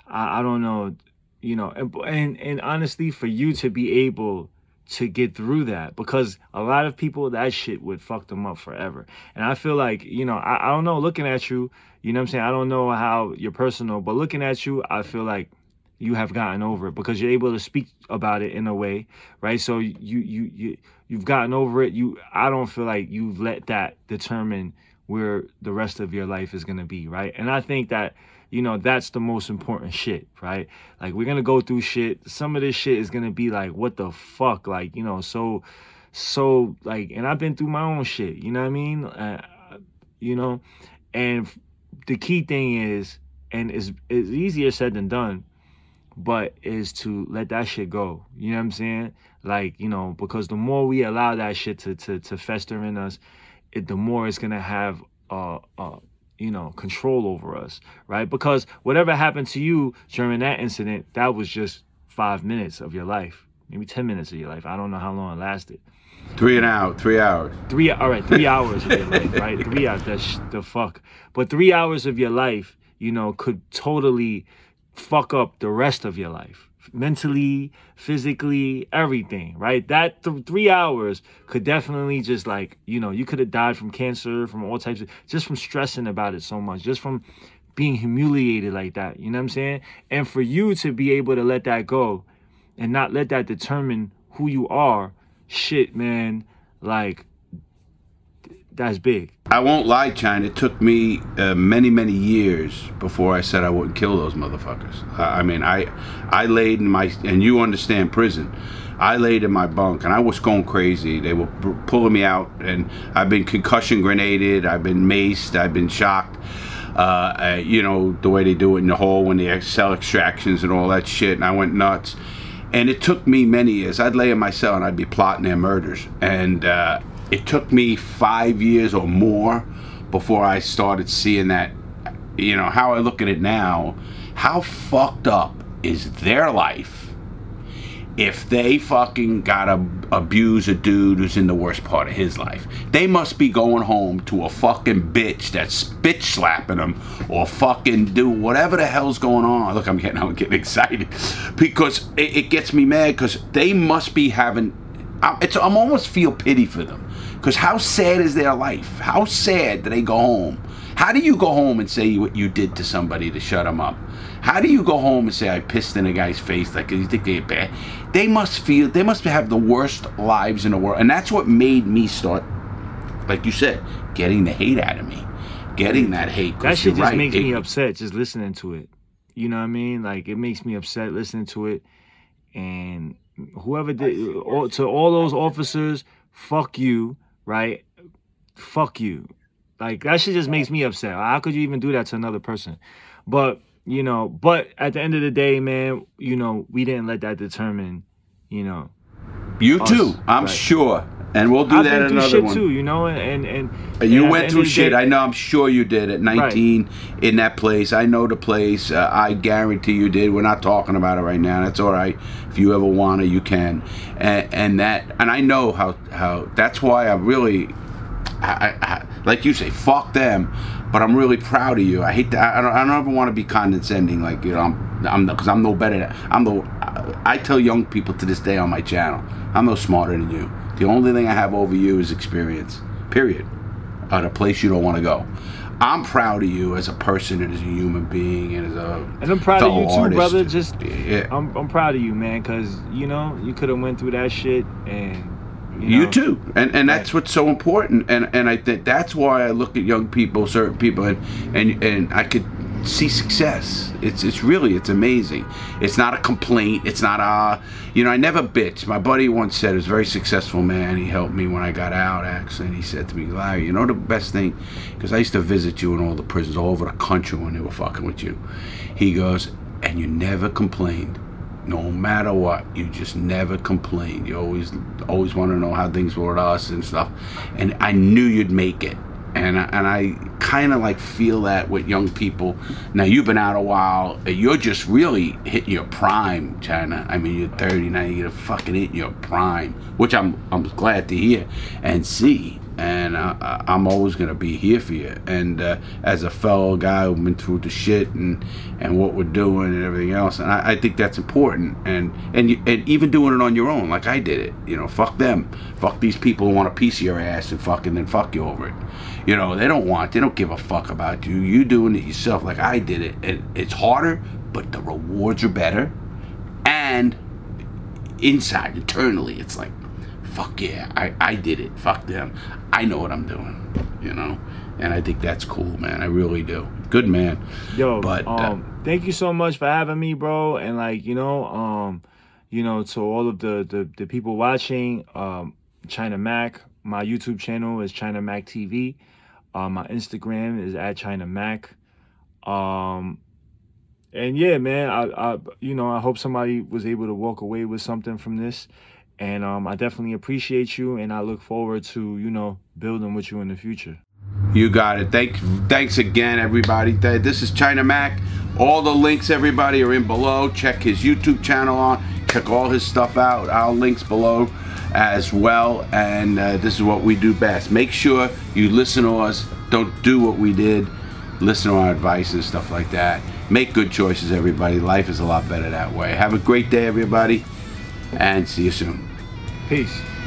[0.06, 0.94] I, I don't know,
[1.40, 4.50] you know, and, and and honestly, for you to be able
[4.88, 8.58] to get through that, because a lot of people that shit would fuck them up
[8.58, 9.06] forever.
[9.34, 11.70] And I feel like, you know, I, I don't know, looking at you,
[12.02, 12.44] you know what I'm saying?
[12.44, 15.50] I don't know how you're personal, but looking at you, I feel like
[15.98, 19.06] you have gotten over it because you're able to speak about it in a way,
[19.40, 19.60] right?
[19.60, 20.76] So you you you
[21.08, 21.92] you've gotten over it.
[21.92, 24.74] You I don't feel like you've let that determine
[25.06, 27.34] where the rest of your life is gonna be, right?
[27.36, 28.14] And I think that
[28.50, 30.68] you know that's the most important shit, right?
[31.00, 32.28] Like we're gonna go through shit.
[32.28, 35.62] Some of this shit is gonna be like, what the fuck, like you know, so
[36.12, 38.36] so like, and I've been through my own shit.
[38.36, 39.04] You know what I mean?
[39.04, 39.42] Uh,
[40.20, 40.60] you know,
[41.14, 41.48] and
[42.06, 43.18] the key thing is,
[43.52, 45.44] and it's it's easier said than done
[46.18, 48.26] but is to let that shit go.
[48.36, 49.14] You know what I'm saying?
[49.44, 52.98] Like, you know, because the more we allow that shit to to, to fester in
[52.98, 53.18] us,
[53.72, 55.98] it the more it's gonna have uh uh
[56.38, 58.28] you know control over us, right?
[58.28, 63.04] Because whatever happened to you during that incident, that was just five minutes of your
[63.04, 64.66] life, maybe ten minutes of your life.
[64.66, 65.80] I don't know how long it lasted.
[66.36, 67.54] Three an hour, three hours.
[67.68, 69.64] Three, all right, three hours of your life, right?
[69.64, 71.00] Three hours, that's the fuck.
[71.32, 74.44] But three hours of your life, you know, could totally
[74.92, 79.86] fuck up the rest of your life, mentally, physically, everything, right?
[79.88, 83.90] That th- three hours could definitely just like, you know, you could have died from
[83.90, 87.24] cancer, from all types of, just from stressing about it so much, just from
[87.74, 89.20] being humiliated like that.
[89.20, 89.80] You know what I'm saying?
[90.10, 92.24] And for you to be able to let that go
[92.76, 95.12] and not let that determine who you are,
[95.46, 96.44] shit, man,
[96.80, 97.24] like
[98.78, 99.32] that's big.
[99.46, 100.46] I won't lie, China.
[100.46, 105.18] It took me uh, many, many years before I said I wouldn't kill those motherfuckers.
[105.18, 105.86] Uh, I mean, I,
[106.30, 108.54] I laid in my, and you understand prison.
[108.98, 111.20] I laid in my bunk and I was going crazy.
[111.20, 111.46] They were
[111.86, 114.66] pulling me out, and I've been concussion grenaded.
[114.66, 115.58] I've been maced.
[115.58, 116.36] I've been shocked.
[116.96, 119.92] Uh, uh, you know the way they do it in the hole when they cell
[119.92, 121.34] extractions and all that shit.
[121.34, 122.16] And I went nuts.
[122.72, 123.98] And it took me many years.
[123.98, 126.06] I'd lay in my cell and I'd be plotting their murders.
[126.20, 129.60] And uh, it took me five years or more
[130.10, 131.72] before I started seeing that.
[132.36, 133.96] You know, how I look at it now,
[134.34, 137.04] how fucked up is their life
[138.16, 142.66] if they fucking gotta abuse a dude who's in the worst part of his life.
[142.90, 148.06] They must be going home to a fucking bitch that's bitch slapping them or fucking
[148.14, 149.72] do whatever the hell's going on.
[149.74, 151.06] Look, I'm getting, I'm getting excited
[151.56, 154.72] because it, it gets me mad because they must be having.
[155.22, 157.07] I- It's, I'm almost feel pity for them
[157.38, 158.98] because how sad is their life?
[158.98, 160.62] How sad do they go home?
[160.96, 163.80] How do you go home and say what you did to somebody to shut them
[163.80, 163.94] up?
[164.40, 166.74] How do you go home and say I pissed in a guy's face?
[166.74, 167.70] Like you think they're bad?
[168.12, 171.46] They must feel they must have the worst lives in the world, and that's what
[171.46, 172.42] made me start,
[173.28, 173.82] like you said,
[174.14, 175.22] getting the hate out of me,
[175.76, 176.58] getting that hate.
[176.60, 178.88] That shit just right, makes it- me upset just listening to it.
[179.34, 180.02] You know what I mean?
[180.02, 181.82] Like it makes me upset listening to it.
[182.54, 183.14] And
[183.60, 187.16] whoever did all, to all those officers, fuck you,
[187.48, 187.84] right?
[188.54, 189.26] Fuck you.
[189.80, 191.12] Like that shit just makes me upset.
[191.12, 192.78] How could you even do that to another person?
[193.26, 197.06] But you know, but at the end of the day, man, you know, we didn't
[197.06, 198.02] let that determine,
[198.50, 198.90] you know,
[199.60, 200.52] You us, too, I'm right.
[200.52, 202.54] sure, and we'll do I've that been through another shit one.
[202.54, 204.92] too, you know, and and, and You and went through shit.
[204.92, 205.18] day- I know.
[205.18, 206.88] I'm sure you did at 19
[207.22, 207.92] in that place.
[207.92, 208.90] I know the place.
[208.90, 210.30] Uh, I guarantee you did.
[210.32, 211.64] We're not talking about it right now.
[211.64, 212.16] That's all right.
[212.50, 213.82] If you ever want to, you can.
[214.16, 215.04] And, and that.
[215.20, 216.48] And I know how how.
[216.54, 217.68] That's why I really.
[218.40, 220.52] I, I, like you say, fuck them.
[220.90, 222.02] But I'm really proud of you.
[222.02, 222.56] I hate that.
[222.56, 222.72] I don't.
[222.72, 224.22] I don't ever want to be condescending.
[224.22, 225.06] Like you know, I'm.
[225.06, 225.98] I'm because I'm no better.
[225.98, 226.66] Than, I'm no.
[227.24, 229.22] I tell young people to this day on my channel,
[229.54, 230.50] I'm no smarter than you.
[230.78, 232.80] The only thing I have over you is experience.
[233.10, 233.46] Period.
[234.10, 235.26] At a place you don't want to go.
[235.80, 238.94] I'm proud of you as a person and as a human being and as a.
[239.20, 240.16] And I'm proud of you too, artist.
[240.16, 240.44] brother.
[240.44, 241.28] Just Yeah.
[241.30, 244.32] I'm I'm proud of you, man, cause you know you could have went through that
[244.32, 245.37] shit and
[245.80, 249.46] You, You too, and and that's what's so important, and and I think that's why
[249.46, 251.18] I look at young people, certain people, and
[251.54, 252.44] and and I could
[252.84, 253.92] see success.
[254.02, 255.44] It's it's really it's amazing.
[255.80, 256.86] It's not a complaint.
[256.86, 257.62] It's not a
[257.94, 258.86] you know I never bitch.
[258.86, 260.96] My buddy once said, he was a very successful man.
[260.96, 262.24] He helped me when I got out.
[262.24, 264.56] Actually, and he said to me, Larry, you know the best thing,
[264.94, 267.54] because I used to visit you in all the prisons all over the country when
[267.54, 268.38] they were fucking with you.
[268.94, 269.52] He goes,
[269.82, 271.20] and you never complained
[271.68, 274.72] no matter what you just never complained you always
[275.08, 277.10] always want to know how things were with us and stuff.
[277.56, 278.96] And i knew you'd make it.
[279.34, 282.56] And I, and I kind of like feel that with young people.
[282.94, 287.06] Now you've been out a while you're just really hitting your prime china.
[287.08, 291.16] I mean you're 30 now you're fucking hitting your prime which i'm i'm glad to
[291.16, 291.46] hear.
[291.82, 295.14] And see and I, I'm always gonna be here for you.
[295.26, 298.44] And uh, as a fellow guy who's been through the shit and
[298.80, 301.76] and what we're doing and everything else, and I, I think that's important.
[301.86, 304.54] And and you, and even doing it on your own, like I did it.
[304.66, 307.60] You know, fuck them, fuck these people who want a piece of your ass and
[307.60, 308.74] fucking then fuck you over it.
[309.26, 311.36] You know, they don't want, they don't give a fuck about you.
[311.40, 313.14] You doing it yourself, like I did it.
[313.22, 314.22] And it's harder,
[314.52, 315.92] but the rewards are better.
[316.64, 317.16] And
[318.20, 319.72] inside, internally, it's like,
[320.24, 321.78] fuck yeah, I, I did it.
[321.78, 322.34] Fuck them.
[322.78, 323.56] I know what I'm doing,
[324.00, 324.38] you know?
[324.78, 326.00] And I think that's cool, man.
[326.00, 326.68] I really do.
[326.90, 327.44] Good man.
[327.76, 330.58] Yo, But, uh, um, thank you so much for having me, bro.
[330.58, 332.02] And like, you know, um,
[332.50, 335.54] you know, to all of the the, the people watching, um,
[335.88, 338.94] China Mac, my YouTube channel is China Mac TV.
[339.52, 341.70] Uh, my Instagram is at China Mac.
[342.44, 343.18] Um,
[344.12, 347.64] and yeah, man, I, I, you know, I hope somebody was able to walk away
[347.64, 348.68] with something from this.
[349.18, 353.30] And um, I definitely appreciate you, and I look forward to, you know, building with
[353.30, 353.98] you in the future.
[354.54, 355.10] You got it.
[355.10, 355.36] Thank,
[355.68, 356.92] thanks again, everybody.
[356.92, 358.20] This is China Mac.
[358.58, 360.50] All the links, everybody, are in below.
[360.50, 362.04] Check his YouTube channel on.
[362.28, 363.48] Check all his stuff out.
[363.48, 364.48] Our links below
[364.94, 365.86] as well.
[365.92, 367.70] And uh, this is what we do best.
[367.70, 369.46] Make sure you listen to us.
[369.70, 370.86] Don't do what we did.
[371.40, 373.20] Listen to our advice and stuff like that.
[373.50, 374.80] Make good choices, everybody.
[374.80, 376.14] Life is a lot better that way.
[376.14, 377.44] Have a great day, everybody.
[378.12, 379.07] And see you soon.
[379.68, 380.17] Peace.